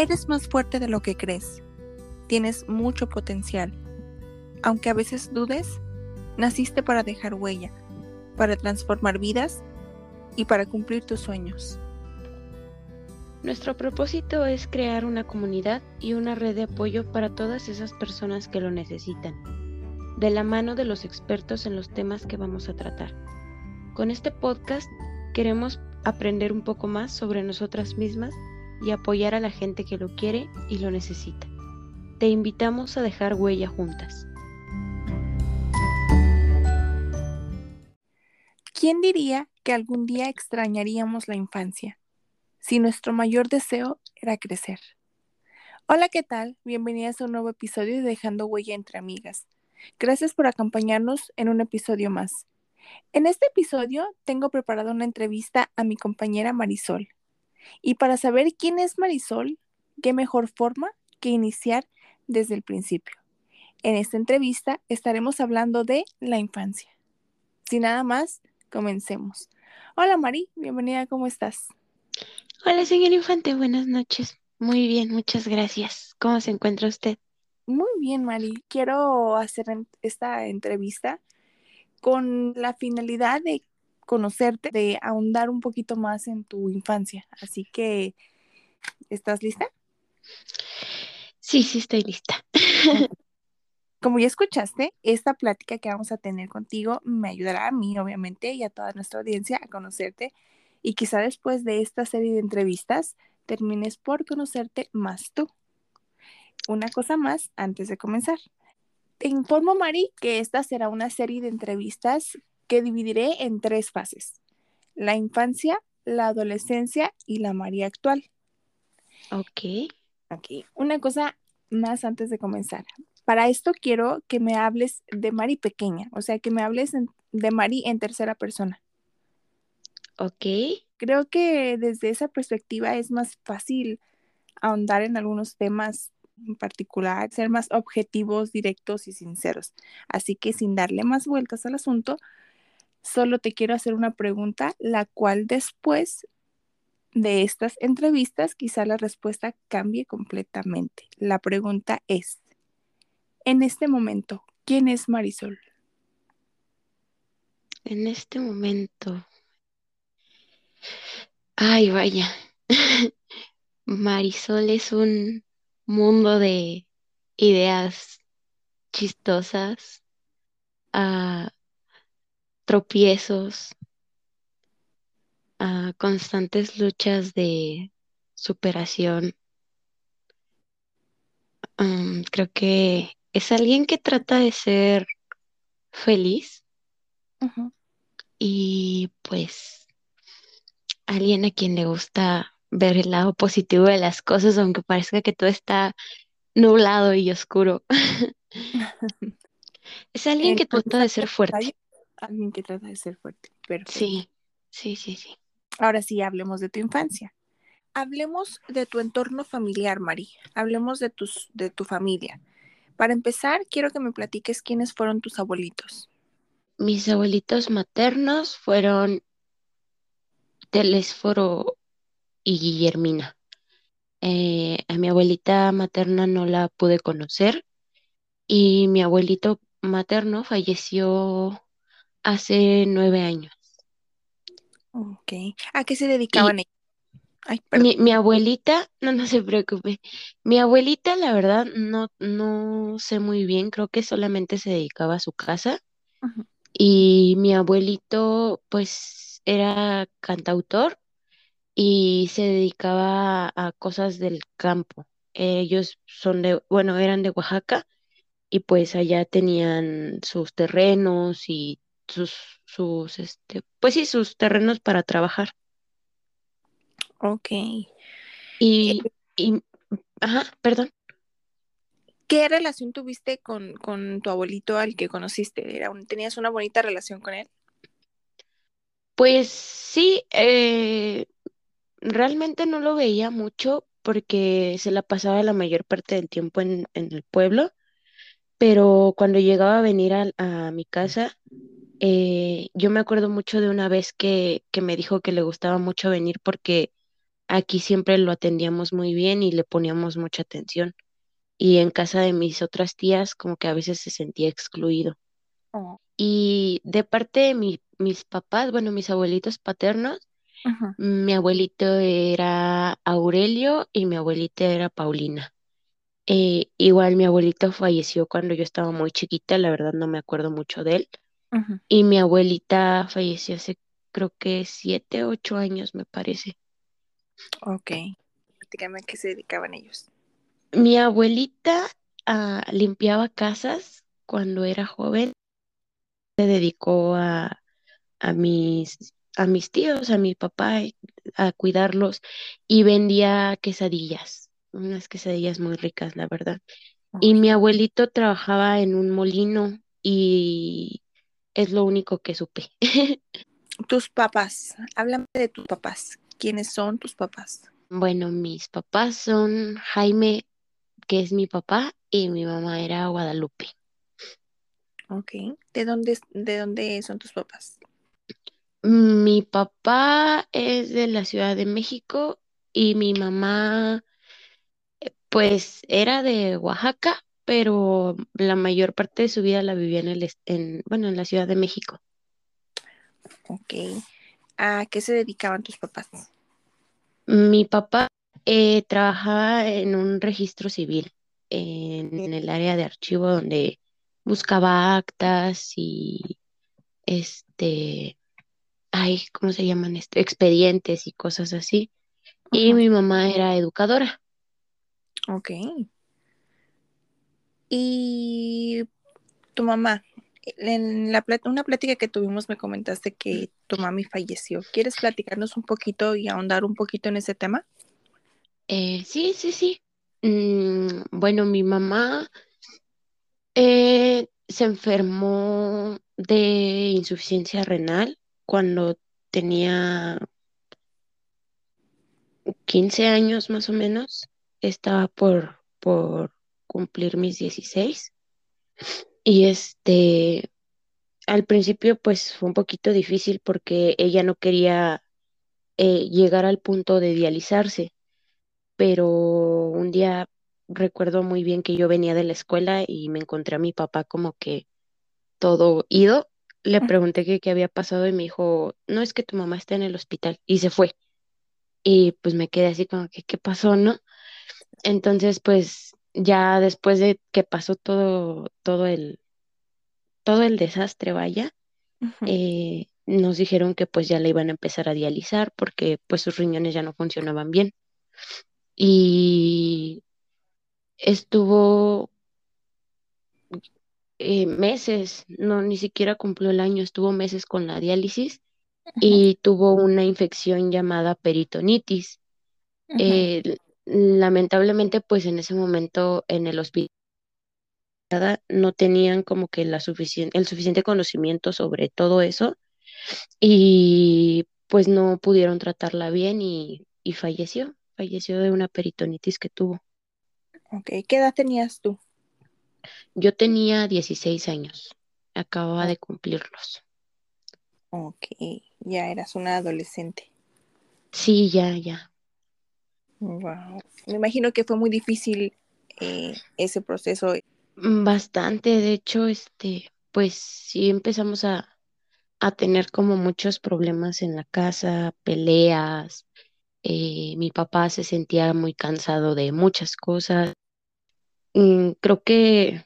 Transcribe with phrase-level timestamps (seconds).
[0.00, 1.60] Eres más fuerte de lo que crees.
[2.28, 3.72] Tienes mucho potencial.
[4.62, 5.80] Aunque a veces dudes,
[6.36, 7.72] naciste para dejar huella,
[8.36, 9.60] para transformar vidas
[10.36, 11.80] y para cumplir tus sueños.
[13.42, 18.46] Nuestro propósito es crear una comunidad y una red de apoyo para todas esas personas
[18.46, 19.34] que lo necesitan,
[20.16, 23.16] de la mano de los expertos en los temas que vamos a tratar.
[23.94, 24.88] Con este podcast
[25.34, 28.32] queremos aprender un poco más sobre nosotras mismas
[28.82, 31.46] y apoyar a la gente que lo quiere y lo necesita.
[32.18, 34.26] Te invitamos a dejar huella juntas.
[38.72, 41.98] ¿Quién diría que algún día extrañaríamos la infancia?
[42.68, 44.78] si nuestro mayor deseo era crecer.
[45.86, 46.58] Hola, ¿qué tal?
[46.64, 49.46] Bienvenidas a un nuevo episodio de Dejando Huella entre Amigas.
[49.98, 52.46] Gracias por acompañarnos en un episodio más.
[53.14, 57.08] En este episodio tengo preparada una entrevista a mi compañera Marisol.
[57.82, 59.58] Y para saber quién es Marisol,
[60.02, 61.88] qué mejor forma que iniciar
[62.26, 63.16] desde el principio.
[63.82, 66.90] En esta entrevista estaremos hablando de la infancia.
[67.68, 69.48] Sin nada más, comencemos.
[69.96, 71.68] Hola Mari, bienvenida, ¿cómo estás?
[72.64, 74.38] Hola, señor Infante, buenas noches.
[74.58, 76.16] Muy bien, muchas gracias.
[76.18, 77.18] ¿Cómo se encuentra usted?
[77.66, 78.64] Muy bien, Mari.
[78.66, 79.66] Quiero hacer
[80.02, 81.20] esta entrevista
[82.00, 83.62] con la finalidad de
[84.08, 87.28] conocerte, de ahondar un poquito más en tu infancia.
[87.42, 88.16] Así que,
[89.10, 89.66] ¿estás lista?
[91.38, 92.42] Sí, sí, estoy lista.
[94.00, 98.54] Como ya escuchaste, esta plática que vamos a tener contigo me ayudará a mí, obviamente,
[98.54, 100.32] y a toda nuestra audiencia a conocerte
[100.80, 103.14] y quizá después de esta serie de entrevistas
[103.44, 105.50] termines por conocerte más tú.
[106.66, 108.38] Una cosa más antes de comenzar.
[109.18, 112.38] Te informo, Mari, que esta será una serie de entrevistas
[112.68, 114.40] que dividiré en tres fases.
[114.94, 118.30] La infancia, la adolescencia y la Mari actual.
[119.30, 119.90] Ok.
[120.30, 120.66] Ok.
[120.74, 121.36] Una cosa
[121.70, 122.84] más antes de comenzar.
[123.24, 126.92] Para esto quiero que me hables de Mari pequeña, o sea, que me hables
[127.32, 128.80] de Mari en tercera persona.
[130.18, 130.46] Ok.
[130.96, 134.00] Creo que desde esa perspectiva es más fácil
[134.60, 136.12] ahondar en algunos temas
[136.46, 139.74] en particular, ser más objetivos, directos y sinceros.
[140.08, 142.16] Así que sin darle más vueltas al asunto,
[143.02, 146.26] solo te quiero hacer una pregunta, la cual después
[147.12, 151.08] de estas entrevistas quizá la respuesta cambie completamente.
[151.16, 152.40] La pregunta es,
[153.44, 155.58] en este momento, ¿quién es Marisol?
[157.84, 159.24] En este momento,
[161.56, 162.28] Ay, vaya.
[163.84, 165.44] Marisol es un
[165.86, 166.86] mundo de
[167.36, 168.20] ideas
[168.92, 170.04] chistosas,
[170.92, 171.50] ah,
[172.68, 173.74] tropiezos,
[175.58, 177.90] a ah, constantes luchas de
[178.34, 179.34] superación.
[181.78, 185.06] Mm, creo que es alguien que trata de ser
[185.92, 186.62] feliz
[188.38, 189.86] y pues
[191.06, 195.32] alguien a quien le gusta ver el lado positivo de las cosas, aunque parezca que
[195.32, 195.96] todo está
[196.54, 197.82] nublado y oscuro.
[200.12, 201.74] es alguien que trata de ser fuerte.
[202.20, 203.50] Alguien que trata de ser fuerte.
[203.66, 203.98] Perfecto.
[203.98, 204.30] Sí,
[204.70, 205.36] sí, sí, sí.
[205.78, 207.34] Ahora sí, hablemos de tu infancia.
[207.94, 210.30] Hablemos de tu entorno familiar, Mari.
[210.54, 212.40] Hablemos de, tus, de tu familia.
[212.96, 216.10] Para empezar, quiero que me platiques quiénes fueron tus abuelitos.
[216.78, 219.22] Mis abuelitos maternos fueron
[220.70, 221.76] Telésforo
[222.44, 223.36] y Guillermina.
[224.20, 227.64] Eh, a mi abuelita materna no la pude conocer
[228.48, 231.62] y mi abuelito materno falleció
[232.28, 233.52] hace nueve años.
[234.92, 235.32] Ok.
[235.72, 236.72] ¿A qué se dedicaban ellos?
[237.72, 240.00] mi, abuelita, no, no se preocupe.
[240.44, 245.20] Mi abuelita, la verdad, no, no sé muy bien, creo que solamente se dedicaba a
[245.20, 245.80] su casa.
[246.72, 250.98] Y mi abuelito, pues era cantautor
[251.74, 255.06] y se dedicaba a cosas del campo.
[255.32, 257.86] Ellos son de, bueno, eran de Oaxaca
[258.50, 265.02] y pues allá tenían sus terrenos y sus, sus, este, pues sí, sus terrenos para
[265.02, 265.50] trabajar.
[267.18, 267.48] Ok.
[267.50, 269.02] Y,
[269.36, 269.62] y
[270.20, 270.90] ajá, perdón.
[272.26, 275.76] ¿Qué relación tuviste con, con tu abuelito al que conociste?
[275.76, 277.48] Era ¿Tenías una bonita relación con él?
[279.14, 281.26] Pues sí, eh,
[282.00, 286.86] realmente no lo veía mucho porque se la pasaba la mayor parte del tiempo en,
[286.94, 287.72] el pueblo,
[288.58, 291.36] pero cuando llegaba a venir a, mi casa,
[292.00, 295.78] eh, yo me acuerdo mucho de una vez que, que me dijo que le gustaba
[295.78, 296.92] mucho venir porque
[297.48, 300.94] aquí siempre lo atendíamos muy bien y le poníamos mucha atención.
[301.58, 305.14] Y en casa de mis otras tías como que a veces se sentía excluido.
[305.72, 306.00] Oh.
[306.16, 310.18] Y de parte de mis papás, bueno, mis abuelitos paternos,
[310.96, 315.54] mi abuelito era Aurelio y mi abuelita era Paulina.
[316.26, 320.50] Eh, igual mi abuelito falleció cuando yo estaba muy chiquita, la verdad no me acuerdo
[320.50, 321.08] mucho de él.
[321.88, 323.78] Y mi abuelita falleció hace
[324.12, 326.58] creo que siete, ocho años, me parece.
[327.62, 327.92] Ok.
[328.70, 330.10] Dígame qué se dedicaban ellos.
[330.72, 331.86] Mi abuelita
[332.26, 335.32] ah, limpiaba casas cuando era joven.
[336.36, 337.62] Se dedicó a,
[338.20, 340.82] a, mis, a mis tíos, a mi papá,
[341.34, 342.20] a cuidarlos
[342.66, 346.60] y vendía quesadillas, unas quesadillas muy ricas, la verdad.
[347.20, 351.02] Y mi abuelito trabajaba en un molino y
[351.58, 352.70] es lo único que supe.
[353.88, 356.20] tus papás, háblame de tus papás.
[356.38, 357.62] ¿Quiénes son tus papás?
[357.90, 360.46] Bueno, mis papás son Jaime,
[361.08, 363.70] que es mi papá, y mi mamá era Guadalupe.
[365.08, 365.32] Ok.
[365.74, 367.80] ¿De dónde, de dónde son tus papás?
[368.82, 372.38] Mi papá es de la Ciudad de México
[372.72, 374.04] y mi mamá,
[375.28, 380.30] pues, era de Oaxaca, pero la mayor parte de su vida la vivía en el,
[380.44, 381.98] en, bueno, en la Ciudad de México.
[383.48, 383.72] Ok.
[384.58, 386.10] ¿A qué se dedicaban tus papás?
[387.24, 388.08] Mi papá
[388.44, 391.10] eh, trabajaba en un registro civil,
[391.48, 393.80] en, el área de archivo donde
[394.24, 396.20] buscaba actas y
[397.06, 398.18] este,
[398.90, 400.20] ay, ¿cómo se llaman esto?
[400.20, 401.90] Expedientes y cosas así.
[402.52, 404.20] Y mi mamá era educadora.
[405.28, 405.50] Ok.
[407.68, 408.84] ¿Y
[409.54, 410.02] tu mamá?
[410.56, 414.62] en la una plática que tuvimos me comentaste que tu mami falleció.
[414.72, 417.66] ¿Quieres platicarnos un poquito y ahondar un poquito en ese tema?
[418.68, 419.80] Eh, sí, sí, sí.
[420.22, 422.28] Mm, bueno, mi mamá
[423.54, 428.98] eh, se enfermó de insuficiencia renal cuando
[429.30, 430.18] tenía
[432.64, 434.28] 15 años más o menos.
[434.60, 436.32] Estaba por, por
[436.68, 438.12] cumplir mis 16.
[439.24, 440.50] Y este,
[441.26, 445.02] al principio pues fue un poquito difícil porque ella no quería
[445.76, 447.92] eh, llegar al punto de dializarse,
[448.76, 450.28] pero un día
[450.68, 454.04] recuerdo muy bien que yo venía de la escuela y me encontré a mi papá
[454.04, 454.66] como que
[455.38, 456.28] todo ido.
[456.62, 459.82] Le pregunté qué había pasado y me dijo, no es que tu mamá está en
[459.82, 460.94] el hospital y se fue.
[461.82, 463.96] Y pues me quedé así como que, ¿qué pasó, no?
[464.82, 469.20] Entonces, pues ya después de que pasó todo, todo el,
[470.22, 471.54] todo el desastre, vaya,
[472.26, 476.36] eh, nos dijeron que pues ya le iban a empezar a dializar porque pues sus
[476.36, 477.72] riñones ya no funcionaban bien.
[478.76, 480.02] Y
[480.98, 482.10] estuvo
[484.18, 488.40] eh, meses, no, ni siquiera cumplió el año, estuvo meses con la diálisis
[488.96, 492.20] y tuvo una infección llamada peritonitis.
[492.88, 493.56] Eh,
[493.88, 496.90] lamentablemente, pues en ese momento en el hospital
[498.48, 502.56] no tenían como que la suficiente, el suficiente conocimiento sobre todo eso
[503.40, 509.80] y pues no pudieron tratarla bien y, y falleció, falleció de una peritonitis que tuvo.
[510.70, 511.98] Ok, ¿qué edad tenías tú?
[513.14, 514.90] Yo tenía 16 años,
[515.34, 516.84] acababa de cumplirlos.
[517.90, 518.26] Ok,
[518.80, 520.30] ya eras una adolescente.
[521.12, 522.07] Sí, ya, ya.
[523.20, 523.80] Wow.
[524.06, 525.52] Me imagino que fue muy difícil
[526.00, 527.34] eh, ese proceso.
[527.76, 531.76] Bastante, de hecho, este, pues sí empezamos a,
[532.40, 536.26] a tener como muchos problemas en la casa, peleas.
[536.82, 540.54] Eh, mi papá se sentía muy cansado de muchas cosas.
[541.54, 542.84] Mm, creo que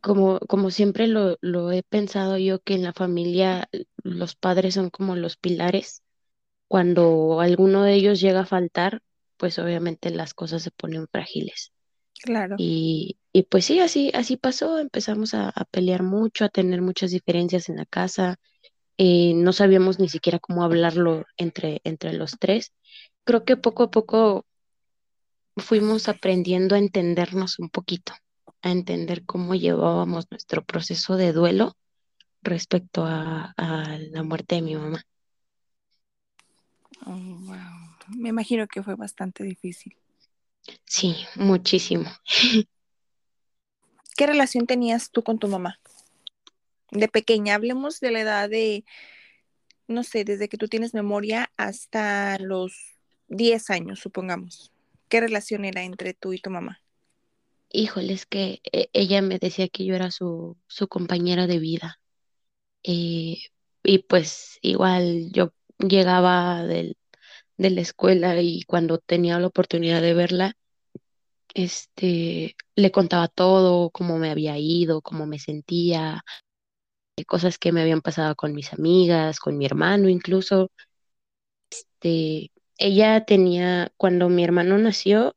[0.00, 3.68] como, como siempre lo, lo he pensado yo, que en la familia
[4.02, 6.03] los padres son como los pilares.
[6.74, 9.00] Cuando alguno de ellos llega a faltar,
[9.36, 11.70] pues obviamente las cosas se ponen frágiles.
[12.20, 12.56] Claro.
[12.58, 14.80] Y, y pues sí, así, así pasó.
[14.80, 18.40] Empezamos a, pelear mucho, a tener muchas diferencias en la casa.
[18.98, 22.72] Eh, no sabíamos ni siquiera cómo hablarlo entre, entre los tres.
[23.22, 24.44] Creo que poco a poco
[25.56, 28.14] fuimos aprendiendo a entendernos un poquito
[28.62, 31.76] a entender cómo llevábamos nuestro proceso de duelo
[32.42, 35.04] respecto a, la muerte de mi mamá.
[37.06, 37.38] Oh,
[38.16, 39.96] Me imagino que fue bastante difícil.
[40.84, 42.10] Sí, muchísimo.
[44.16, 45.80] ¿Qué relación tenías tú con tu mamá?
[46.90, 48.84] De pequeña, hablemos de la edad de
[49.86, 52.96] no sé, desde que tú tienes memoria hasta los
[53.28, 54.72] 10 años, supongamos.
[55.08, 56.80] ¿Qué relación era entre tú y tu mamá?
[57.70, 62.00] Híjole, es que eh, ella me decía que yo era su, su compañera de vida.
[62.82, 63.38] Eh,
[63.82, 65.52] y pues igual yo
[65.88, 66.96] llegaba del,
[67.56, 70.56] de la escuela y cuando tenía la oportunidad de verla,
[71.54, 76.24] este, le contaba todo, cómo me había ido, cómo me sentía,
[77.26, 80.70] cosas que me habían pasado con mis amigas, con mi hermano incluso.
[81.70, 85.36] Este, ella tenía, cuando mi hermano nació,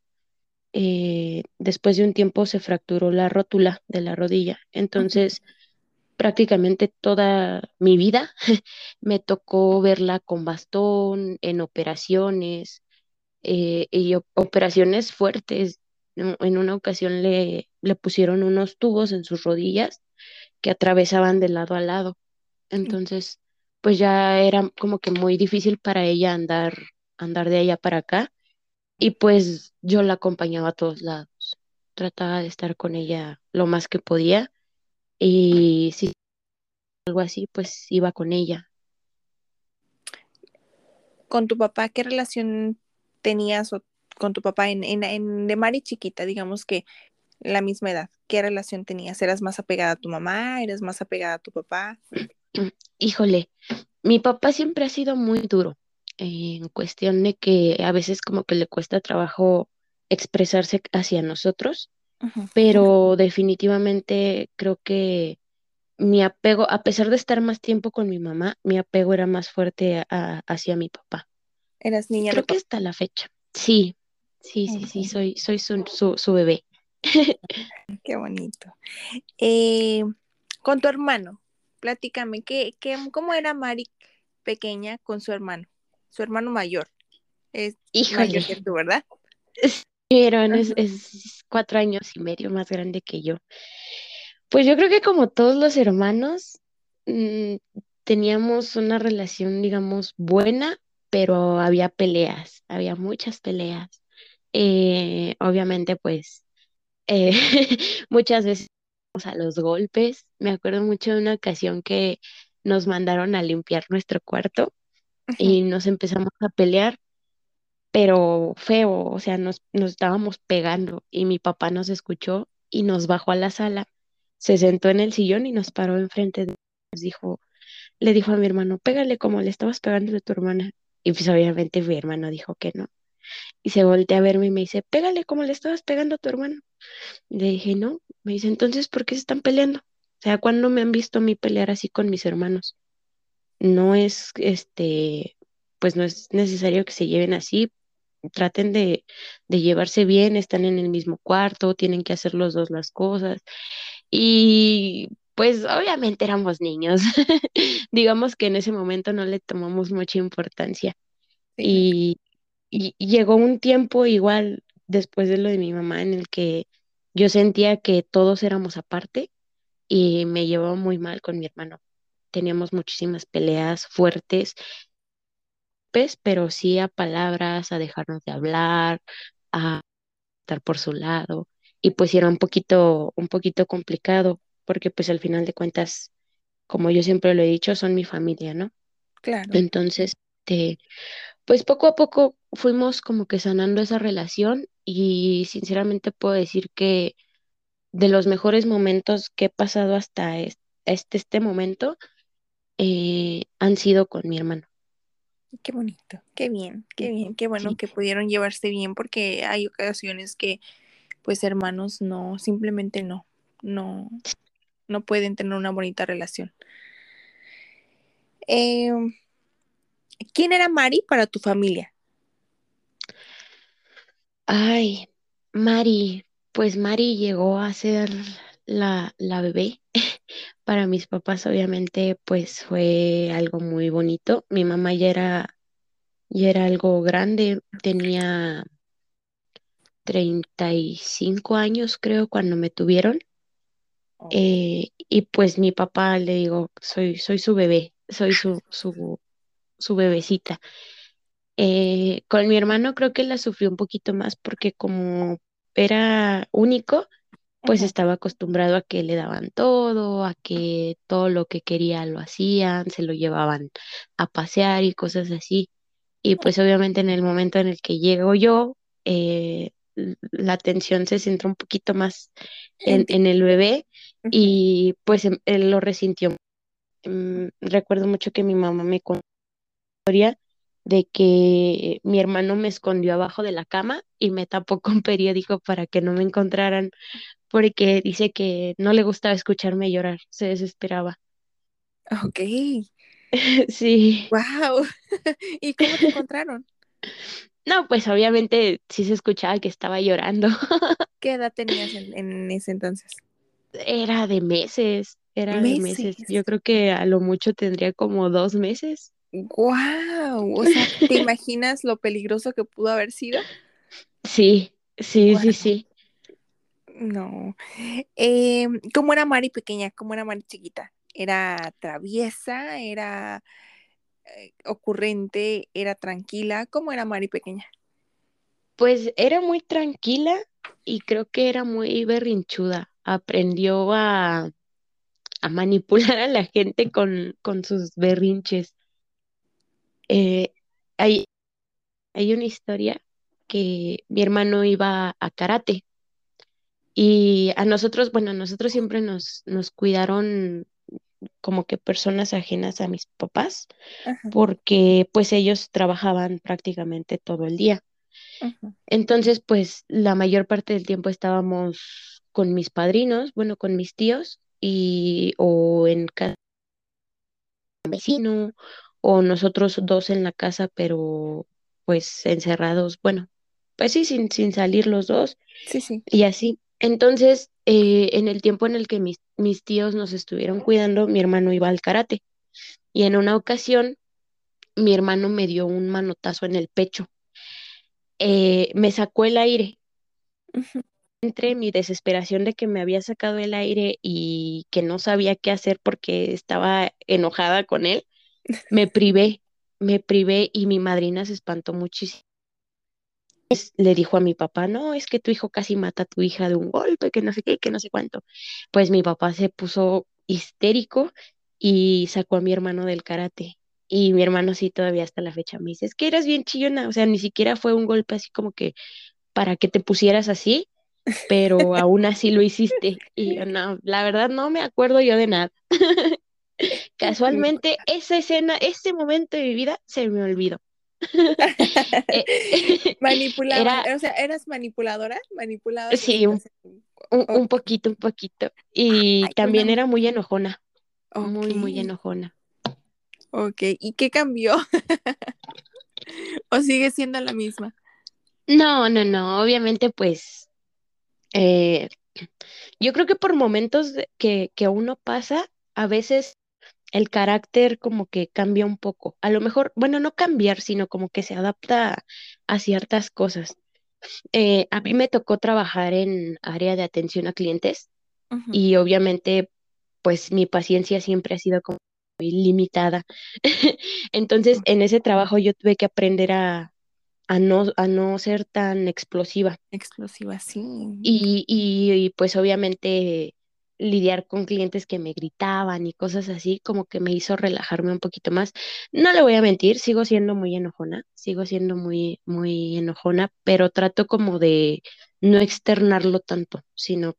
[0.74, 4.60] eh, después de un tiempo se fracturó la rótula de la rodilla.
[4.72, 5.42] Entonces,
[6.18, 8.32] prácticamente toda mi vida
[9.02, 12.84] me tocó verla con bastón, en operaciones,
[13.44, 15.80] eh, y operaciones fuertes.
[16.16, 20.02] En una ocasión le, le pusieron unos tubos en sus rodillas
[20.62, 22.18] que atravesaban de lado a lado.
[22.70, 23.40] Entonces,
[23.82, 26.78] pues ya era como que muy difícil para ella andar,
[27.18, 28.32] andar de allá para acá.
[29.00, 31.60] Y pues yo la acompañaba a todos lados.
[31.96, 34.52] Trataba de estar con ella lo más que podía.
[35.20, 36.14] Y si
[37.08, 38.70] algo así, pues iba con ella.
[41.28, 42.80] ¿Con tu papá qué relación
[43.22, 43.72] tenías
[44.18, 46.86] con tu papá en, en, en de Mari chiquita, digamos que
[47.40, 48.10] la misma edad?
[48.28, 49.22] ¿Qué relación tenías?
[49.22, 50.64] ¿Eras más apegada a tu mamá?
[50.64, 52.00] ¿Eras más apegada a tu papá?
[52.98, 53.50] Híjole,
[54.04, 55.78] mi papá siempre ha sido muy duro
[56.18, 59.70] en cuestión de que a veces como que le cuesta trabajo
[60.10, 61.92] expresarse hacia nosotros,
[62.54, 65.40] pero definitivamente creo que
[65.98, 69.50] mi apego, a pesar de estar más tiempo con mi mamá, mi apego era más
[69.50, 71.28] fuerte hacia mi papá.
[71.80, 72.32] ¿Eras niña?
[72.32, 73.30] Creo que hasta la fecha.
[73.54, 73.96] Sí,
[74.40, 76.66] sí, sí, sí, soy, soy su, su, bebé.
[78.04, 78.76] Qué bonito.
[79.38, 80.04] Eh,
[80.62, 81.42] con tu hermano,
[81.80, 83.86] platícame, ¿qué, qué, ¿cómo era Mari
[84.44, 85.68] pequeña con su hermano?
[86.10, 86.90] Su hermano mayor.
[87.54, 87.78] Es
[88.12, 89.04] mayor que tú, ¿verdad?
[90.10, 93.38] Pero es, es cuatro años y medio más grande que yo.
[94.50, 96.60] Pues yo creo que como todos los hermanos,
[97.06, 97.56] mm,
[98.04, 100.78] teníamos una relación, digamos, buena,
[101.10, 103.90] pero había peleas, había muchas peleas.
[104.54, 106.46] Eh, obviamente, pues,
[107.08, 107.32] eh,
[108.10, 108.70] muchas veces
[109.26, 110.26] a los golpes.
[110.40, 112.20] Me acuerdo mucho de una ocasión que
[112.64, 114.74] nos mandaron a limpiar nuestro cuarto
[115.38, 116.98] y nos empezamos a pelear,
[117.92, 123.08] pero feo, o sea, nos, nos estábamos pegando y mi papá nos escuchó y nos
[123.08, 123.88] bajó a la sala
[124.38, 126.56] se sentó en el sillón y nos paró enfrente de
[126.94, 127.40] nos dijo,
[128.00, 130.72] le dijo a mi hermano, pégale como le estabas pegando a tu hermana.
[131.04, 132.88] Y pues obviamente mi hermano dijo que no.
[133.64, 136.30] Y se voltea a verme y me dice, pégale como le estabas pegando a tu
[136.30, 136.62] hermano.
[137.30, 138.02] le dije, no.
[138.24, 139.80] Me dice, entonces, ¿por qué se están peleando?
[139.80, 142.78] O sea, ¿cuándo me han visto a mí pelear así con mis hermanos?
[143.60, 145.37] No es, este,
[145.80, 147.72] pues no es necesario que se lleven así.
[148.34, 149.06] Traten de,
[149.48, 153.42] de llevarse bien, están en el mismo cuarto, tienen que hacer los dos las cosas.
[154.12, 157.02] Y pues obviamente éramos niños.
[157.92, 160.96] Digamos que en ese momento no le tomamos mucha importancia.
[161.58, 162.20] Y,
[162.72, 166.68] llegó un tiempo igual después de lo de mi mamá en el que
[167.14, 169.32] yo sentía que todos éramos aparte
[169.88, 171.82] y me llevaba muy mal con mi hermano.
[172.32, 174.56] Teníamos muchísimas peleas fuertes,
[176.24, 179.02] pero sí a palabras, a dejarnos de hablar,
[179.52, 179.82] a
[180.42, 181.48] estar por su lado
[181.82, 186.12] y pues era un poquito, un poquito complicado, porque pues al final de cuentas,
[186.68, 188.72] como yo siempre lo he dicho, son mi familia, ¿no?
[189.22, 189.50] Claro.
[189.54, 190.14] Entonces,
[190.48, 190.80] este,
[191.46, 197.16] pues poco a poco fuimos como que sanando esa relación y sinceramente puedo decir que
[197.92, 201.98] de los mejores momentos que he pasado hasta este, este, momento
[202.78, 204.67] eh, han sido con mi hermano.
[205.64, 210.36] Qué bonito, qué bien, qué bien, qué bueno que pudieron llevarse bien porque hay ocasiones
[210.36, 210.60] que
[211.22, 213.26] pues hermanos no, simplemente no,
[213.62, 214.10] no,
[214.88, 216.54] no pueden tener una bonita relación.
[218.48, 219.14] Em,
[220.34, 221.94] ¿Quién era Mari para tu familia?
[224.46, 225.10] Ay,
[225.52, 228.10] Mari, pues Mari llegó a ser
[228.66, 229.82] la, la bebé.
[230.64, 234.46] Para mis papás, obviamente, pues fue algo muy bonito.
[234.50, 235.58] Mi mamá ya era,
[236.30, 238.66] ya era algo grande, tenía
[240.06, 243.20] 35 años, creo, cuando me tuvieron.
[244.32, 249.20] Eh, y pues mi papá le digo, soy, soy su bebé, soy su, su,
[249.78, 250.60] su bebecita.
[251.58, 255.40] Eh, con mi hermano creo que la sufrió un poquito más porque como
[255.76, 257.08] era único,
[257.62, 262.20] pues estaba acostumbrado a que le daban todo, a que todo lo que quería lo
[262.20, 263.70] hacían, se lo llevaban
[264.18, 265.70] a pasear y cosas así.
[266.22, 269.72] Y pues obviamente en el momento en el que llego yo, eh,
[270.32, 272.32] la atención se centra un poquito más
[272.80, 273.86] en, el bebé
[274.32, 276.36] y pues em, él lo resintió.
[277.06, 279.22] Mm, recuerdo mucho que mi mamá me contó
[280.08, 280.38] historia
[280.86, 285.60] de que mi hermano me escondió abajo de la cama y me tapó con periódico
[285.60, 286.92] para que no me encontraran,
[287.50, 291.20] porque dice que no le gustaba escucharme llorar, se desesperaba.
[292.26, 292.40] Ok.
[293.70, 294.28] sí.
[294.32, 294.86] Wow.
[295.62, 296.66] ¿Y cómo te encontraron?
[297.66, 300.48] No, pues obviamente sí se escuchaba que estaba llorando.
[301.20, 303.12] ¿Qué edad tenías en, ese entonces?
[303.74, 306.16] Era de meses, era de meses.
[306.30, 309.12] Yo creo que a lo mucho tendría como dos meses.
[309.34, 310.54] ¡Guau!
[310.56, 313.42] O sea, ¿te imaginas lo peligroso que pudo haber sido?
[314.24, 315.88] Sí, sí, sí, sí.
[317.00, 317.56] No.
[318.16, 319.92] Em, ¿Cómo era Mari pequeña?
[319.92, 320.94] ¿Cómo era Mari chiquita?
[321.14, 322.80] ¿Era traviesa?
[322.80, 323.44] ¿Era
[324.26, 325.70] eh, ocurrente?
[325.74, 326.66] ¿Era tranquila?
[326.66, 327.66] ¿Cómo era Mari pequeña?
[328.76, 330.36] Pues era muy tranquila
[330.86, 332.92] y creo que era muy berrinchuda.
[333.04, 334.52] Aprendió a,
[335.50, 338.76] manipular a la gente con, sus berrinches.
[340.10, 340.52] Eh,
[340.98, 343.02] hay una historia
[343.48, 345.87] que mi hermano iba a karate
[347.00, 350.66] y a nosotros, bueno, a nosotros siempre nos, nos cuidaron
[351.42, 353.68] como que personas ajenas a mis papás,
[354.32, 357.84] porque pues ellos trabajaban prácticamente todo el día.
[358.88, 364.40] Entonces, pues la mayor parte del tiempo estábamos con mis padrinos, bueno, con mis tíos,
[364.60, 366.34] y o en casa
[367.88, 368.54] vecino,
[369.02, 371.46] o nosotros dos en la casa, pero
[371.86, 373.30] pues encerrados, bueno,
[373.76, 375.38] pues sí, sin, sin salir los dos.
[375.68, 376.02] Sí, sí.
[376.08, 376.60] Y así.
[376.80, 381.20] Entonces, eh, en el tiempo en el que mis, mis tíos nos estuvieron cuidando, mi
[381.20, 382.22] hermano iba al karate.
[382.94, 383.98] Y en una ocasión,
[384.76, 387.08] mi hermano me dio un manotazo en el pecho.
[388.20, 389.80] Eh, me sacó el aire.
[391.22, 395.52] Entre mi desesperación de que me había sacado el aire y que no sabía qué
[395.52, 398.06] hacer porque estaba enojada con él,
[398.70, 399.42] me privé,
[399.80, 402.27] me privé y mi madrina se espantó muchísimo.
[403.78, 406.50] Le dijo a mi papá, no, es que tu hijo casi mata a tu hija
[406.50, 408.22] de un golpe, que no sé qué, que no sé cuánto.
[408.72, 411.12] Pues mi papá se puso histérico
[411.60, 413.58] y sacó a mi hermano del karate.
[413.88, 416.90] Y mi hermano sí todavía hasta la fecha me dice, es que eras bien chillona,
[416.90, 418.74] o sea, ni siquiera fue un golpe así como que
[419.34, 420.70] para que te pusieras así,
[421.28, 423.00] pero aún así lo hiciste.
[423.16, 425.52] Y yo, no, la verdad no me acuerdo yo de nada.
[426.98, 430.60] Casualmente, esa escena, ese momento de mi vida se me olvidó.
[432.08, 435.20] Eh, Manipulaba, o sea, ¿eras manipuladora?
[435.36, 435.96] Manipuladora.
[435.96, 438.52] Sí, un, poquito, un poquito.
[438.74, 440.62] Y también era muy enojona.
[441.16, 442.36] Muy, muy enojona.
[443.32, 444.56] Ok, ¿y qué cambió?
[446.50, 447.76] ¿O sigue siendo la misma?
[448.48, 450.50] No, no, no, obviamente pues
[451.34, 451.90] eh,
[452.80, 456.38] yo creo que por momentos que, que uno pasa, a veces
[456.92, 459.18] el carácter como que cambia un poco.
[459.22, 462.06] A lo mejor, bueno, no cambiar, sino como que se adapta
[462.48, 463.58] a, ciertas cosas.
[464.32, 467.90] Eh, a mí me tocó trabajar en área de atención a clientes
[468.52, 469.50] y obviamente
[470.02, 471.80] pues mi paciencia siempre ha sido como
[472.20, 473.04] muy limitada.
[474.12, 476.74] Entonces, en ese trabajo yo tuve que aprender a,
[477.28, 479.58] a, no, a no ser tan explosiva.
[479.72, 480.62] Explosiva, sí.
[481.02, 483.36] Y, y, y pues obviamente
[483.80, 488.00] lidiar con clientes que me gritaban y cosas así, como que me hizo relajarme un
[488.00, 488.54] poquito más.
[488.92, 493.70] No le voy a mentir, sigo siendo muy enojona, sigo siendo muy, muy enojona, pero
[493.70, 494.84] trato como de
[495.22, 497.16] no externarlo tanto, sino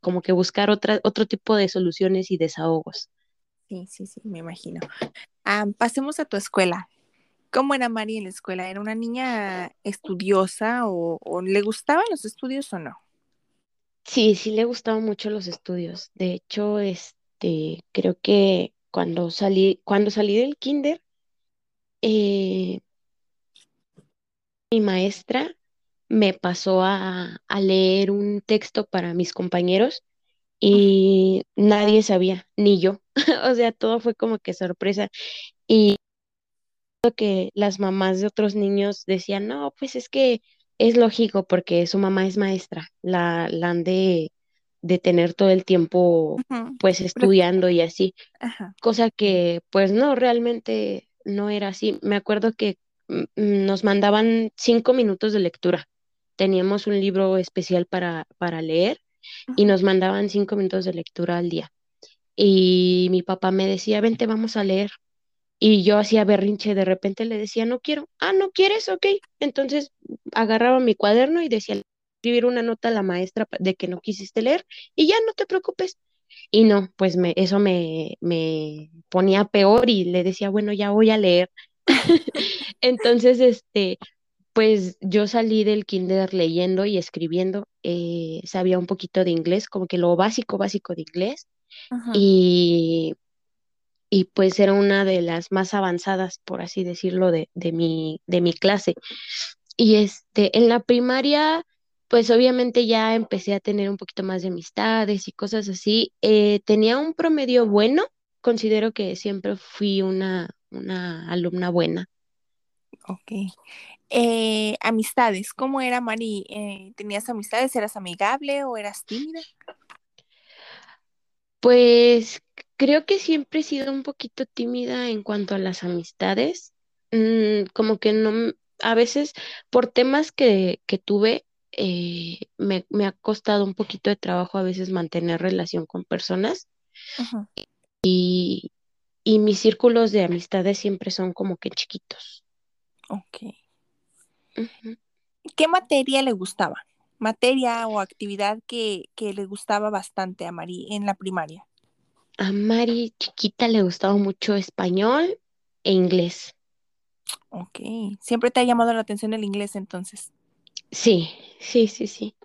[0.00, 3.10] como que buscar otra, otro tipo de soluciones y desahogos.
[3.68, 4.80] Sí, sí, sí, me imagino.
[5.44, 6.88] Ah, pasemos a tu escuela.
[7.50, 8.68] ¿Cómo era Mari en la escuela?
[8.68, 13.03] ¿Era una niña estudiosa o le gustaban los estudios o no?
[14.04, 16.10] Sí, sí le gustaban mucho los estudios.
[16.14, 21.02] De hecho, este, creo que cuando salí, cuando salí del kinder,
[22.02, 22.80] eh,
[24.70, 25.56] mi maestra
[26.08, 30.04] me pasó a, a leer un texto para mis compañeros
[30.60, 33.00] y nadie sabía, ni yo.
[33.50, 35.08] O sea, todo fue como que sorpresa.
[35.68, 35.96] Y
[37.16, 40.42] que las mamás de otros niños decían, no, pues es que
[40.78, 44.30] es lógico porque su mamá es maestra, la, la han de,
[45.02, 46.36] tener todo el tiempo
[46.78, 48.14] pues estudiando y así,
[48.80, 51.98] cosa que pues no, realmente no era así.
[52.02, 52.76] Me acuerdo que
[53.08, 55.86] mm, mm, nos mandaban cinco minutos de lectura,
[56.36, 59.00] teníamos un libro especial para, para leer
[59.56, 61.70] y nos mandaban cinco minutos de lectura al día.
[62.36, 64.90] Y mi papá me decía, vente, vamos a leer.
[65.58, 68.08] Y yo hacía berrinche, de repente le decía, no quiero.
[68.18, 68.88] Ah, ¿no quieres?
[68.88, 69.06] Ok.
[69.40, 69.92] Entonces
[70.32, 71.80] agarraba mi cuaderno y decía,
[72.16, 75.46] escribir una nota a la maestra de que no quisiste leer y ya no te
[75.46, 75.98] preocupes.
[76.50, 81.10] Y no, pues me, eso me, me ponía peor y le decía, bueno, ya voy
[81.10, 81.50] a leer.
[82.80, 83.98] Entonces, este,
[84.52, 89.86] pues yo salí del kinder leyendo y escribiendo, eh, sabía un poquito de inglés, como
[89.86, 91.48] que lo básico, básico de inglés,
[92.14, 93.14] y,
[94.14, 98.40] y pues era una de las más avanzadas, por así decirlo, de, de, mi, de
[98.40, 98.94] mi clase.
[99.76, 101.66] Y este, en la primaria,
[102.06, 106.12] pues obviamente ya empecé a tener un poquito más de amistades y cosas así.
[106.22, 108.04] Eh, tenía un promedio bueno,
[108.40, 112.06] considero que siempre fui una, una alumna buena.
[113.08, 113.32] Ok.
[114.10, 116.46] Eh, amistades, ¿cómo era Mari?
[116.50, 117.74] Eh, ¿Tenías amistades?
[117.74, 119.40] ¿Eras amigable o eras tímida?
[121.58, 122.43] Pues
[122.76, 126.72] creo que siempre he sido un poquito tímida en cuanto a las amistades.
[127.10, 129.32] Mm, como que no, a veces
[129.70, 134.62] por temas que, que tuve, eh, me, me, ha costado un poquito de trabajo a
[134.62, 136.68] veces mantener relación con personas.
[138.02, 138.72] Y,
[139.22, 142.44] y mis círculos de amistades siempre son como que chiquitos.
[143.08, 143.54] Ok.
[145.56, 146.84] ¿Qué materia le gustaba?
[147.18, 151.66] Materia o actividad que, que le gustaba bastante a Mari en la primaria.
[152.38, 155.38] A Mari chiquita le gustaba mucho español
[155.82, 156.54] e inglés.
[157.48, 157.80] Ok.
[158.20, 160.32] ¿Siempre te ha llamado la atención el inglés entonces?
[160.90, 162.36] Sí, sí, sí, sí.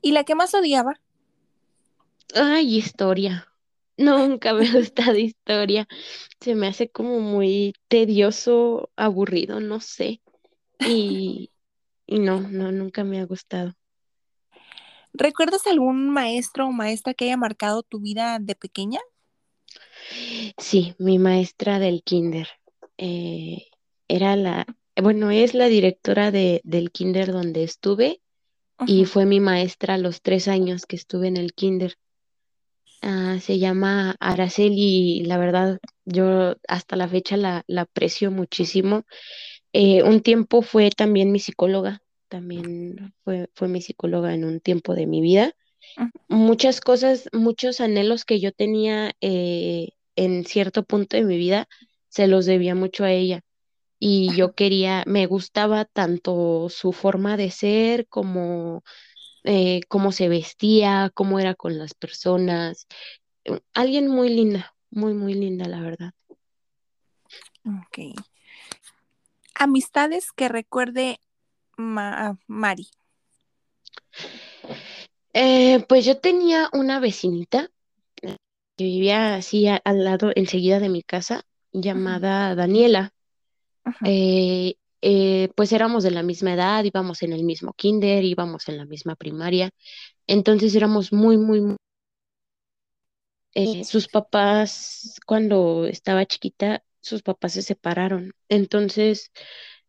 [0.00, 1.00] ¿Y la que más odiaba?
[2.34, 3.48] Ay, historia.
[3.96, 5.86] Nunca me ha gustado historia.
[6.40, 10.22] Se me hace como muy tedioso, aburrido, no sé.
[10.80, 11.52] Y,
[12.06, 13.74] y no, no, nunca me ha gustado.
[15.14, 19.00] ¿Recuerdas algún maestro o maestra que haya marcado tu vida de pequeña?
[20.58, 22.48] Sí, mi maestra del kinder.
[22.98, 23.66] Eh,
[24.08, 24.66] era la,
[25.02, 28.20] bueno, es la directora de, del kinder donde estuve
[28.86, 31.96] y fue mi maestra los tres años que estuve en el kinder.
[33.02, 39.04] Ah, se llama Araceli y la verdad yo hasta la fecha la, la aprecio muchísimo.
[39.72, 44.94] Eh, un tiempo fue también mi psicóloga, también fue, fue mi psicóloga en un tiempo
[44.94, 45.52] de mi vida.
[46.28, 51.68] Muchas cosas, muchos anhelos que yo tenía eh, en cierto punto de mi vida,
[52.08, 53.42] se los debía mucho a ella.
[53.98, 58.82] Y yo quería, me gustaba tanto su forma de ser como
[59.44, 62.86] eh, cómo se vestía, cómo era con las personas.
[63.74, 66.14] Alguien muy linda, muy, muy linda, la verdad.
[67.66, 68.18] Ok.
[69.54, 71.20] Amistades que recuerde
[72.46, 72.88] Mari.
[75.34, 77.70] Eh, pues yo tenía una vecinita
[78.20, 83.12] que vivía así al lado, enseguida de mi casa, llamada Daniela.
[84.04, 88.78] Eh, eh, pues éramos de la misma edad, íbamos en el mismo kinder, íbamos en
[88.78, 89.70] la misma primaria,
[90.26, 91.76] entonces éramos muy, muy, muy...
[93.84, 99.32] sus papás, cuando estaba chiquita, sus papás se separaron, entonces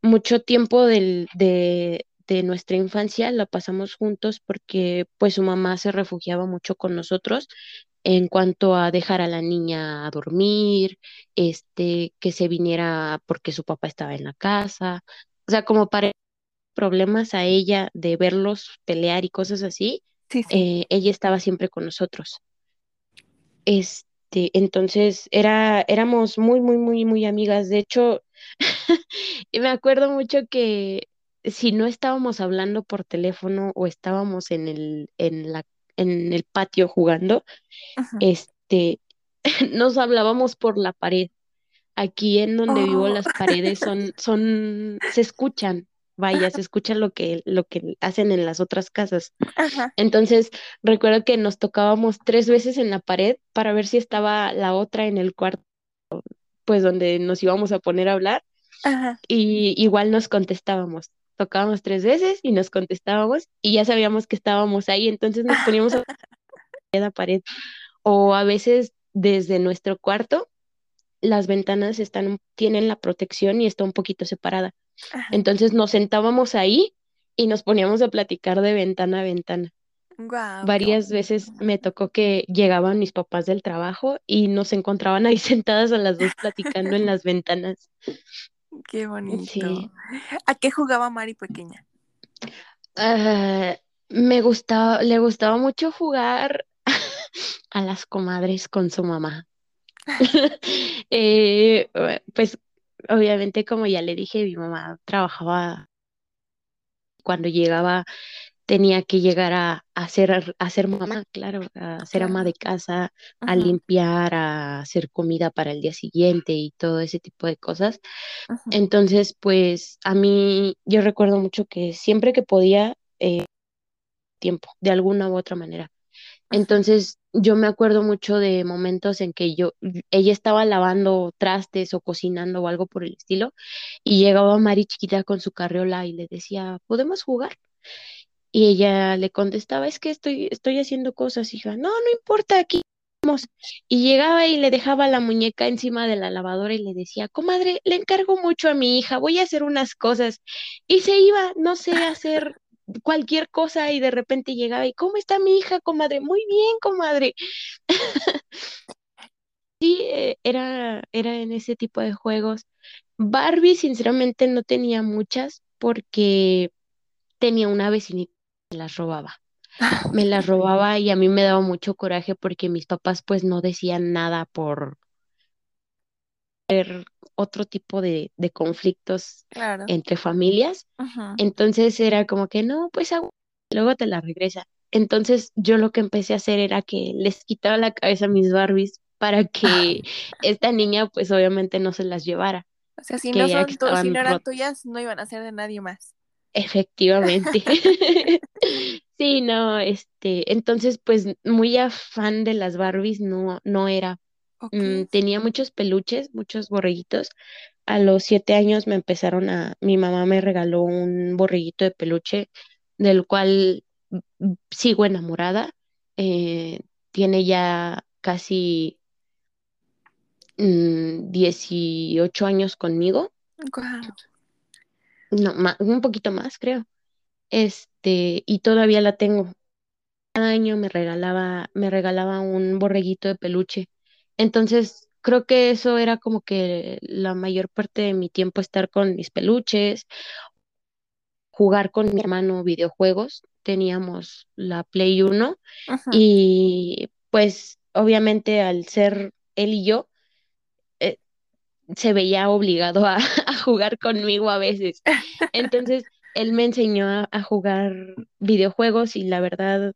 [0.03, 5.91] mucho tiempo del, de, de nuestra infancia la pasamos juntos porque pues su mamá se
[5.91, 7.47] refugiaba mucho con nosotros
[8.03, 10.99] en cuanto a dejar a la niña a dormir,
[11.35, 15.03] este, que se viniera porque su papá estaba en la casa,
[15.47, 16.11] o sea, como para
[16.73, 20.03] problemas a ella de verlos pelear y cosas así,
[20.49, 22.39] eh, ella estaba siempre con nosotros.
[23.65, 24.12] Este,
[24.53, 27.69] entonces era, éramos muy, muy, muy, muy amigas.
[27.69, 28.21] De hecho,
[29.53, 31.07] me acuerdo mucho que
[31.43, 35.63] si no estábamos hablando por teléfono o estábamos en el, en la,
[35.97, 37.43] en el patio jugando,
[38.19, 38.99] este,
[39.71, 41.29] nos hablábamos por la pared.
[41.95, 43.31] Aquí en donde vivo las oh.
[43.37, 48.59] paredes son, son, se escuchan, vaya, se escucha lo que, lo que hacen en las
[48.59, 49.33] otras casas.
[49.95, 54.73] Entonces, recuerdo que nos tocábamos tres veces en la pared para ver si estaba la
[54.73, 55.63] otra en el cuarto,
[56.65, 58.43] pues donde nos íbamos a poner a hablar.
[59.27, 61.09] Y igual nos contestábamos.
[61.37, 65.95] Tocábamos tres veces y nos contestábamos y ya sabíamos que estábamos ahí, entonces nos poníamos
[65.95, 66.03] a
[66.93, 67.41] la pared.
[68.03, 70.49] O a veces desde nuestro cuarto,
[71.21, 74.73] las ventanas están, tienen la protección y está un poquito separada.
[75.31, 76.95] Entonces nos sentábamos ahí
[77.35, 79.73] y nos poníamos a platicar de ventana a ventana.
[80.65, 85.91] Varias veces me tocó que llegaban mis papás del trabajo y nos encontraban ahí sentadas
[85.91, 87.89] a las dos platicando en las ventanas.
[88.89, 89.91] Qué bonito.
[90.45, 91.85] ¿A qué jugaba Mari pequeña?
[92.95, 93.75] Ah,
[94.09, 96.65] Me gustaba, le gustaba mucho jugar
[97.71, 99.47] a las comadres con su mamá.
[101.15, 101.89] Eh,
[102.33, 102.57] pues
[103.09, 105.89] obviamente, como ya le dije, mi mamá trabajaba
[107.23, 108.05] cuando llegaba
[108.65, 113.13] tenía que llegar a, a, ser, a ser mamá, claro, a ser ama de casa,
[113.45, 117.99] a limpiar, a hacer comida para el día siguiente y todo ese tipo de cosas.
[118.71, 123.45] Entonces, pues a mí, yo recuerdo mucho que siempre que podía, eh,
[124.39, 125.91] tiempo, de alguna u otra manera.
[126.51, 129.73] Entonces, yo me acuerdo mucho de momentos en que yo,
[130.11, 133.53] ella estaba lavando trastes o cocinando o algo por el estilo,
[134.03, 137.57] y llegaba Mari chiquita con su carriola y le decía, ¿podemos jugar?
[138.51, 141.75] Y ella le contestaba, es que estoy, estoy haciendo cosas, hija.
[141.75, 142.81] No, no importa, aquí
[143.23, 143.47] vamos.
[143.87, 147.81] Y llegaba y le dejaba la muñeca encima de la lavadora y le decía, comadre,
[147.83, 150.41] le encargo mucho a mi hija, voy a hacer unas cosas.
[150.87, 152.57] Y se iba, no sé, a hacer
[153.03, 156.21] cualquier cosa y de repente llegaba y, ¿cómo está mi hija, comadre?
[156.21, 157.35] Muy bien, comadre.
[159.79, 162.65] sí, eh, era, era en ese tipo de juegos.
[163.17, 166.71] Barbie, sinceramente, no tenía muchas porque
[167.39, 168.33] tenía una vecinita
[168.71, 169.35] me las robaba.
[170.13, 173.61] Me las robaba y a mí me daba mucho coraje porque mis papás pues no
[173.61, 174.97] decían nada por
[177.35, 179.45] otro tipo de, de conflictos
[179.87, 180.87] entre familias.
[181.37, 183.11] Entonces era como que no, pues
[183.71, 184.65] luego te la regresa.
[184.91, 188.51] Entonces yo lo que empecé a hacer era que les quitaba la cabeza a mis
[188.51, 190.03] Barbies para que
[190.43, 192.67] esta niña pues obviamente no se las llevara.
[192.97, 195.81] O sea, si no, son si no eran tuyas, no iban a ser de nadie
[195.81, 196.13] más.
[196.53, 197.63] Efectivamente.
[199.17, 204.19] sí, no, este, entonces, pues muy afán de las Barbies no, no era.
[204.71, 207.29] Mm, tenía muchos peluches, muchos borreguitos.
[207.85, 212.49] A los siete años me empezaron a, mi mamá me regaló un borreguito de peluche
[212.97, 213.83] del cual
[214.71, 215.71] sigo enamorada.
[216.17, 218.99] Eh, tiene ya casi
[220.57, 223.31] 18 mm, años conmigo.
[225.31, 226.85] No, un poquito más, creo.
[227.49, 229.51] Este, y todavía la tengo.
[230.33, 233.87] Cada año me regalaba, me regalaba un borreguito de peluche.
[234.43, 239.15] Entonces, creo que eso era como que la mayor parte de mi tiempo estar con
[239.15, 240.05] mis peluches,
[241.49, 243.43] jugar con mi hermano videojuegos.
[243.63, 245.57] Teníamos la Play 1
[246.11, 250.09] y pues obviamente al ser él y yo,
[251.95, 253.19] se veía obligado a,
[253.63, 255.01] jugar conmigo a veces.
[255.53, 256.03] Entonces,
[256.35, 257.93] él me enseñó a, jugar
[258.39, 259.93] videojuegos y la verdad,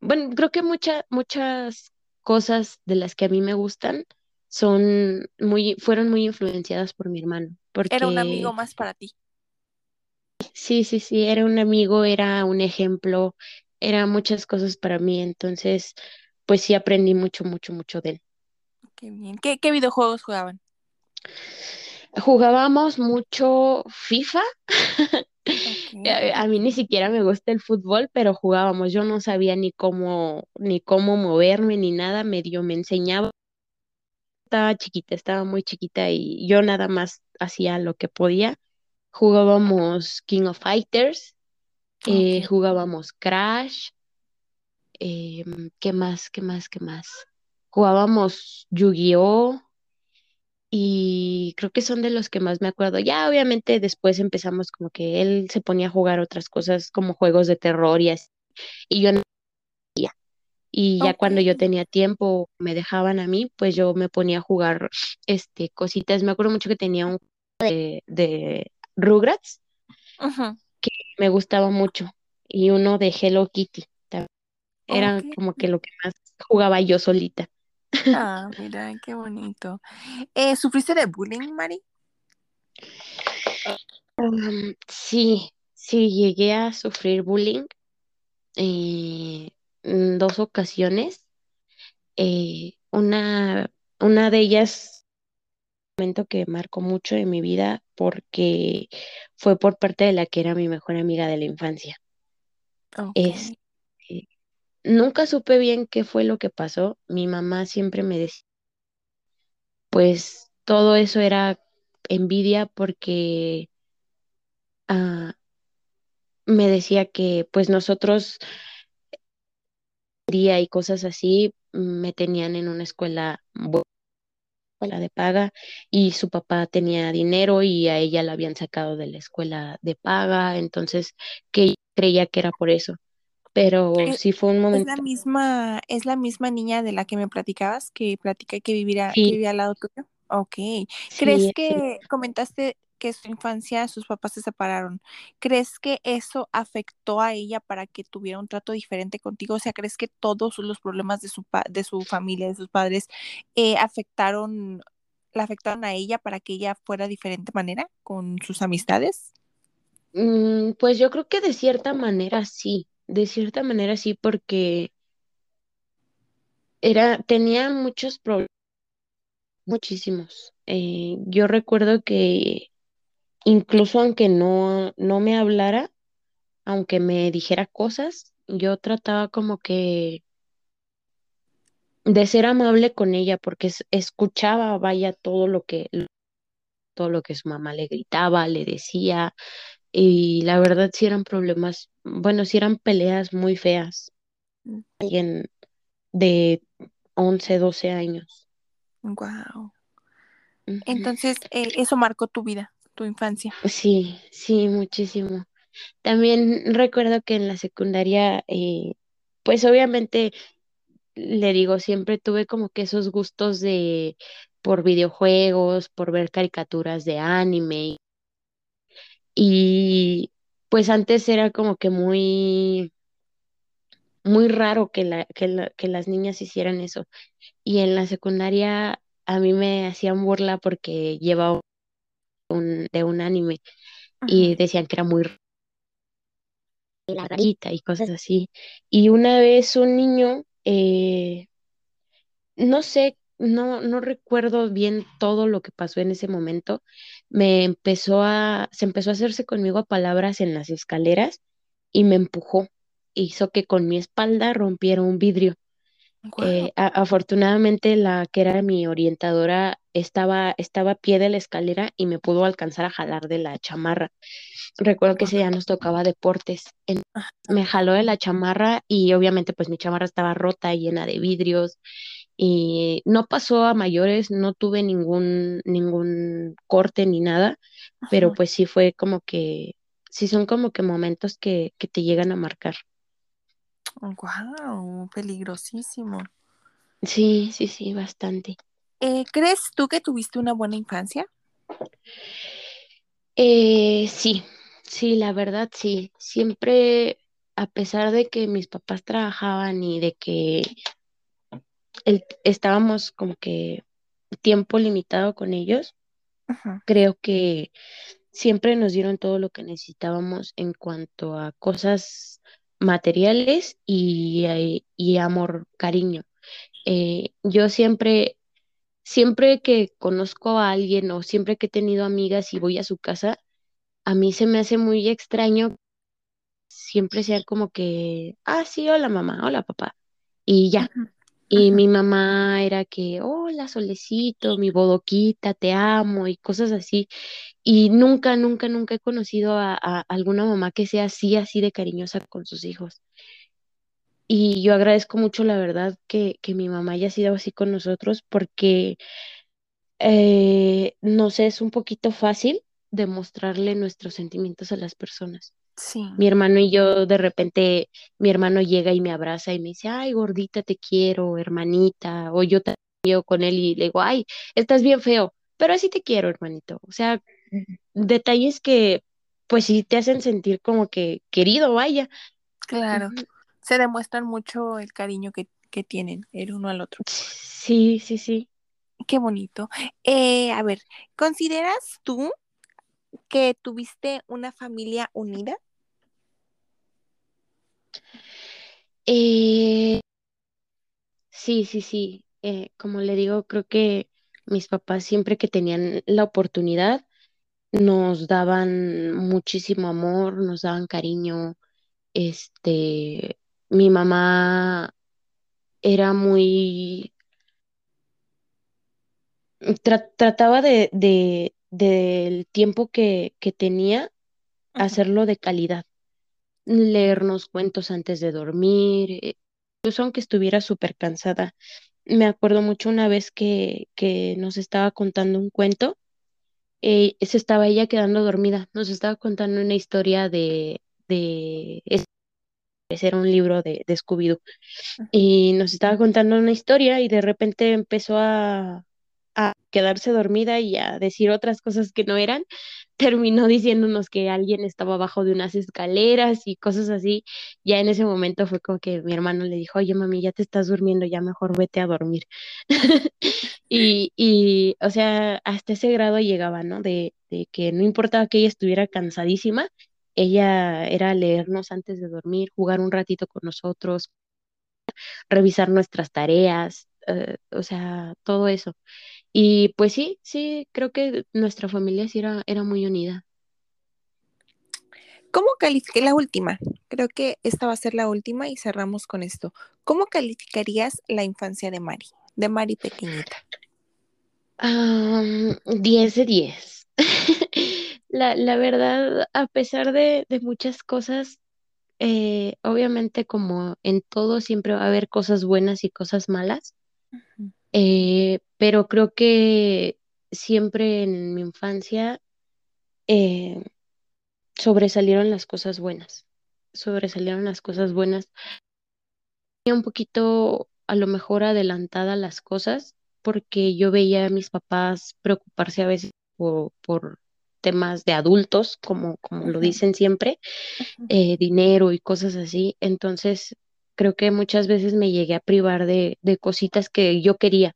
[0.00, 1.92] bueno, creo que muchas muchas
[2.26, 4.04] cosas de las que a mí me gustan
[4.48, 7.50] son muy, fueron muy influenciadas por mi hermano.
[7.70, 7.94] Porque...
[7.94, 9.12] Era un amigo más para ti.
[10.52, 13.36] Sí, sí, sí, era un amigo, era un ejemplo,
[13.78, 15.94] era muchas cosas para mí, entonces,
[16.46, 18.20] pues sí aprendí mucho, mucho, mucho de él.
[18.96, 19.38] Qué bien.
[19.38, 20.58] ¿Qué, qué videojuegos jugaban?
[22.20, 24.42] Jugábamos mucho FIFA.
[26.34, 28.92] A mí ni siquiera me gusta el fútbol, pero jugábamos.
[28.92, 32.24] Yo no sabía ni cómo, ni cómo moverme, ni nada.
[32.24, 33.30] Medio me enseñaba.
[34.44, 38.56] Estaba chiquita, estaba muy chiquita y yo nada más hacía lo que podía.
[39.10, 41.34] Jugábamos King of Fighters,
[42.06, 43.90] eh, jugábamos Crash.
[44.98, 46.30] Em, ¿Qué más?
[46.30, 46.68] ¿Qué más?
[46.68, 47.26] ¿Qué más?
[47.70, 49.65] Jugábamos Yu-Gi-Oh!
[50.70, 52.98] Y creo que son de los que más me acuerdo.
[52.98, 57.46] Ya obviamente después empezamos como que él se ponía a jugar otras cosas como juegos
[57.46, 58.28] de terror y así,
[58.88, 59.22] y yo no
[60.78, 64.42] y ya cuando yo tenía tiempo, me dejaban a mí, pues yo me ponía a
[64.42, 64.90] jugar
[65.26, 66.22] este cositas.
[66.22, 67.18] Me acuerdo mucho que tenía un
[67.58, 69.62] de, de Rugrats
[70.82, 72.10] que me gustaba mucho
[72.46, 73.84] y uno de Hello Kitty.
[74.86, 76.12] Era como que lo que más
[76.46, 77.48] jugaba yo solita.
[78.14, 79.80] Ah, mira, qué bonito.
[80.34, 81.82] Eh, ¿Sufriste de bullying, Mari?
[84.88, 87.66] sí, sí, llegué a sufrir bullying
[88.56, 89.50] eh,
[89.82, 91.26] en dos ocasiones.
[92.16, 93.70] Eh, una,
[94.00, 95.06] una de ellas,
[95.98, 98.88] un momento que marcó mucho en mi vida porque
[99.36, 102.00] fue por parte de la que era mi mejor amiga de la infancia.
[103.14, 103.52] Es,
[104.86, 106.96] Nunca supe bien qué fue lo que pasó.
[107.08, 108.42] Mi mamá siempre me decía,
[109.90, 111.58] pues todo eso era
[112.08, 113.68] envidia porque
[114.88, 115.34] ah,
[116.46, 118.38] me decía que pues nosotros
[120.28, 123.42] y cosas así me tenían en una escuela
[124.74, 125.52] escuela de paga
[125.90, 129.94] y su papá tenía dinero y a ella la habían sacado de la escuela de
[129.96, 131.14] paga, entonces
[131.50, 132.96] que creía que era por eso
[133.56, 134.90] pero eh, sí fue un momento.
[134.90, 138.74] ¿Es la misma, es la misma niña de la que me platicabas, que platica que,
[138.74, 140.06] vivirá, que vivía al lado tuyo?
[140.28, 140.56] Ok.
[141.18, 145.00] ¿Crees que comentaste que su infancia sus papás se separaron?
[145.38, 149.54] ¿Crees que eso afectó a ella para que tuviera un trato diferente contigo?
[149.54, 153.08] O sea, ¿crees que todos los problemas de su, de su familia, de sus padres,
[153.54, 154.82] eh, afectaron,
[155.32, 159.32] la afectaron a ella para que ella fuera de diferente manera con sus amistades?
[160.12, 164.92] Mm, pues yo creo que de cierta manera sí, de cierta manera sí, porque
[166.80, 168.50] era, tenía muchos problemas,
[169.64, 170.54] muchísimos.
[170.66, 172.70] Eh, yo recuerdo que
[173.44, 175.90] incluso aunque no, no me hablara,
[176.64, 180.24] aunque me dijera cosas, yo trataba como que
[182.04, 185.88] de ser amable con ella porque escuchaba, vaya, todo lo que
[186.94, 189.34] todo lo que su mamá le gritaba, le decía,
[189.98, 194.12] y la verdad sí eran problemas, bueno, sí eran peleas muy feas,
[194.64, 194.80] mm.
[194.98, 195.50] alguien
[196.12, 196.60] de
[197.14, 198.46] 11, 12 años.
[199.00, 199.72] Wow.
[200.66, 203.54] Entonces, eh, eso marcó tu vida, tu infancia.
[203.64, 205.46] Sí, sí, muchísimo.
[206.02, 208.96] También recuerdo que en la secundaria, eh,
[209.44, 210.32] pues obviamente,
[211.14, 214.18] le digo, siempre tuve como que esos gustos de
[214.60, 217.96] por videojuegos, por ver caricaturas de anime.
[219.36, 220.32] Y
[220.70, 222.92] pues antes era como que muy,
[224.24, 227.04] muy raro que, la, que, que las niñas hicieran eso.
[227.64, 231.60] Y en la secundaria a mí me hacían burla porque llevaba
[232.50, 233.58] un, de un anime
[234.26, 235.24] y decían que era muy
[237.08, 238.48] la rarita y cosas así.
[238.90, 241.46] Y una vez un niño, eh,
[242.56, 246.82] no sé, no, no recuerdo bien todo lo que pasó en ese momento,
[247.28, 251.40] me empezó a, se empezó a hacerse conmigo a palabras en las escaleras
[251.92, 252.68] y me empujó.
[253.14, 255.54] Hizo que con mi espalda rompiera un vidrio.
[256.42, 262.06] Eh, afortunadamente la que era mi orientadora estaba, estaba a pie de la escalera y
[262.06, 264.10] me pudo alcanzar a jalar de la chamarra.
[264.76, 266.64] Recuerdo que ese día nos tocaba deportes.
[267.48, 271.78] me jaló de la chamarra y obviamente pues mi chamarra estaba rota, llena de vidrios
[272.36, 277.58] y no pasó a mayores, no tuve ningún, ningún corte ni nada,
[278.10, 279.74] pero pues sí fue como que,
[280.10, 282.76] sí son como que momentos que, que te llegan a marcar.
[284.00, 286.22] Wow, peligrosísimo.
[287.02, 288.56] Sí, sí, sí, bastante.
[289.00, 291.26] Eh, ¿Crees tú que tuviste una buena infancia?
[293.36, 294.42] Eh, sí,
[294.82, 296.10] sí, la verdad sí.
[296.18, 297.18] Siempre,
[297.54, 300.62] a pesar de que mis papás trabajaban y de que
[302.44, 303.84] estábamos como que
[304.42, 305.94] tiempo limitado con ellos,
[306.84, 307.72] creo que
[308.32, 312.42] siempre nos dieron todo lo que necesitábamos en cuanto a cosas
[312.80, 316.22] materiales y, y amor, cariño.
[316.86, 318.38] Eh, yo siempre,
[319.04, 322.98] siempre que conozco a alguien o siempre que he tenido amigas y voy a su
[322.98, 323.38] casa,
[324.04, 325.76] a mí se me hace muy extraño
[326.68, 329.96] siempre sea como que, ah, sí, hola mamá, hola papá,
[330.44, 330.90] y ya.
[331.48, 337.08] Y mi mamá era que, hola solecito, mi bodoquita, te amo y cosas así.
[337.62, 339.74] Y nunca, nunca, nunca he conocido a,
[340.08, 343.00] alguna mamá que sea así, así de cariñosa con sus hijos.
[344.28, 348.22] Y yo agradezco mucho, la verdad, que, que mi mamá haya sido así con nosotros
[348.28, 348.96] porque,
[349.98, 355.54] eh, no sé, es un poquito fácil demostrarle nuestros sentimientos a las personas.
[355.76, 356.08] Sí.
[356.16, 359.88] Mi hermano y yo, de repente, mi hermano llega y me abraza y me dice,
[359.88, 362.76] ay, gordita, te quiero, hermanita, o yo también
[363.24, 366.80] con él y le digo, ay, estás bien feo, pero así te quiero, hermanito.
[366.82, 367.22] O sea,
[367.94, 369.02] detalles que
[369.46, 372.08] pues sí te hacen sentir como que querido, vaya.
[372.60, 373.10] Claro,
[373.60, 375.48] se demuestran mucho el cariño que,
[375.86, 377.04] tienen el uno al otro.
[377.06, 378.48] Sí, sí, sí.
[379.06, 379.68] Qué bonito.
[380.04, 380.80] Eh, a ver,
[381.16, 382.32] ¿consideras tú
[383.28, 385.58] que tuviste una familia unida?
[389.06, 390.00] Eh,
[391.30, 392.24] sí, sí, sí.
[392.42, 394.10] Eh, como le digo, creo que
[394.46, 397.04] mis papás siempre que tenían la oportunidad
[397.72, 401.56] nos daban muchísimo amor, nos daban cariño.
[402.14, 403.38] Este,
[403.70, 404.94] mi mamá
[405.82, 407.14] era muy
[410.16, 410.90] trataba de,
[411.70, 414.10] del tiempo que, que tenía
[414.74, 415.84] hacerlo de calidad,
[416.66, 419.34] leernos cuentos antes de dormir, eh,
[419.82, 421.54] incluso aunque estuviera súper cansada.
[422.04, 425.96] Me acuerdo mucho una vez que, que nos estaba contando un cuento
[426.82, 431.82] eh, se estaba ella quedando dormida, nos estaba contando una historia de, de
[432.88, 434.40] era un libro de, de Scooby-Doo.
[435.10, 438.84] Y nos estaba contando una historia y de repente empezó a, a
[439.76, 442.44] quedarse dormida y a decir otras cosas que no eran,
[442.96, 447.24] terminó diciéndonos que alguien estaba abajo de unas escaleras y cosas así.
[447.64, 450.42] Ya en ese momento fue como que mi hermano le dijo, oye mami, ya te
[450.42, 452.24] estás durmiendo, ya mejor vete a dormir.
[453.68, 456.82] y, y, o sea, hasta ese grado llegaba, ¿no?
[456.82, 459.68] De, de que no importaba que ella estuviera cansadísima,
[460.14, 464.10] ella era leernos antes de dormir, jugar un ratito con nosotros,
[465.28, 468.72] revisar nuestras tareas, eh, o sea, todo eso.
[469.38, 473.26] Y pues sí, sí, creo que nuestra familia sí era, era muy unida.
[475.30, 476.58] ¿Cómo califiqué la última?
[476.88, 479.52] Creo que esta va a ser la última y cerramos con esto.
[479.84, 483.36] ¿Cómo calificarías la infancia de Mari, de Mari pequeñita?
[485.66, 486.88] 10 de 10.
[488.08, 491.40] la, la, verdad, a pesar de, de muchas cosas,
[491.98, 496.74] eh, obviamente como en todo siempre va a haber cosas buenas y cosas malas.
[497.78, 499.98] Eh, pero creo que
[500.30, 502.22] siempre en mi infancia
[503.06, 503.62] eh,
[504.54, 506.24] sobresalieron las cosas buenas,
[506.72, 508.30] sobresalieron las cosas buenas.
[509.66, 515.82] Un poquito a lo mejor adelantada las cosas porque yo veía a mis papás preocuparse
[515.82, 517.18] a veces por, por
[517.60, 520.40] temas de adultos, como, como lo dicen siempre,
[521.10, 522.74] eh, dinero y cosas así.
[522.80, 523.54] Entonces,
[523.96, 527.74] creo que muchas veces me llegué a privar de, de cositas que yo quería,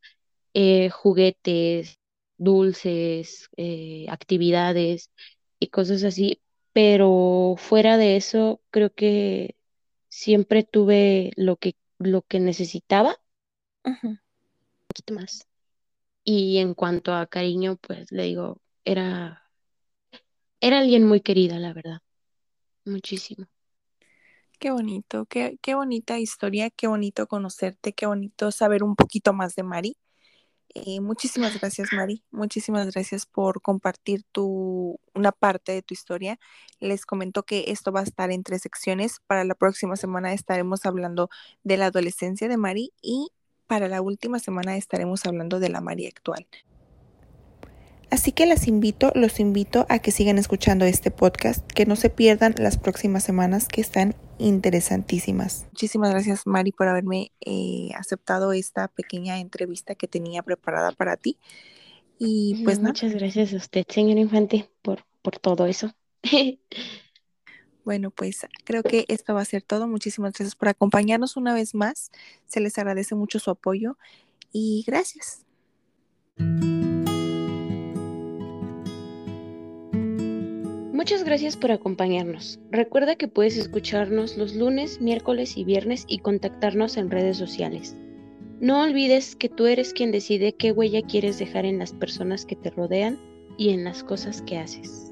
[0.55, 1.99] eh, juguetes,
[2.39, 5.11] dulces, eh, actividades
[5.61, 6.43] y cosas así,
[6.73, 9.57] pero fuera de eso, creo que
[10.09, 13.21] siempre tuve lo que, lo que necesitaba, un
[14.89, 15.47] poquito más.
[16.25, 19.51] Y en cuanto a cariño, pues le digo, era,
[20.63, 21.99] era alguien muy querida, la verdad,
[22.87, 23.47] muchísimo.
[24.61, 29.55] Qué bonito, qué, qué bonita historia, qué bonito conocerte, qué bonito saber un poquito más
[29.55, 29.97] de Mari.
[30.75, 32.23] Eh, muchísimas gracias, Mari.
[32.31, 36.39] Muchísimas gracias por compartir tu, una parte de tu historia.
[36.79, 39.21] Les comento que esto va a estar en tres secciones.
[39.27, 41.31] Para la próxima semana estaremos hablando
[41.65, 43.31] de la adolescencia de Mari y
[43.67, 46.47] para la última semana estaremos hablando de la Mari actual.
[48.11, 52.11] Así que las invito, los invito a que sigan escuchando este podcast, que no se
[52.11, 55.67] pierdan las próximas semanas que están interesantísimas.
[55.73, 61.39] Muchísimas gracias Mari por haberme eh, aceptado esta pequeña entrevista que tenía preparada para ti.
[62.19, 65.95] Y pues Muchas gracias a usted, señor Infante, por, por todo eso.
[67.83, 69.89] Bueno, pues creo que esto va a ser todo.
[69.89, 72.11] Muchísimas gracias por acompañarnos una vez más.
[72.47, 73.97] Se les agradece mucho su apoyo
[74.53, 75.45] y gracias.
[81.01, 82.59] Muchas gracias por acompañarnos.
[82.71, 87.97] Recuerda que puedes escucharnos los lunes, miércoles y viernes y contactarnos en redes sociales.
[88.61, 92.55] No olvides que tú eres quien decide qué huella quieres dejar en las personas que
[92.55, 93.19] te rodean
[93.57, 95.10] y en las cosas que haces.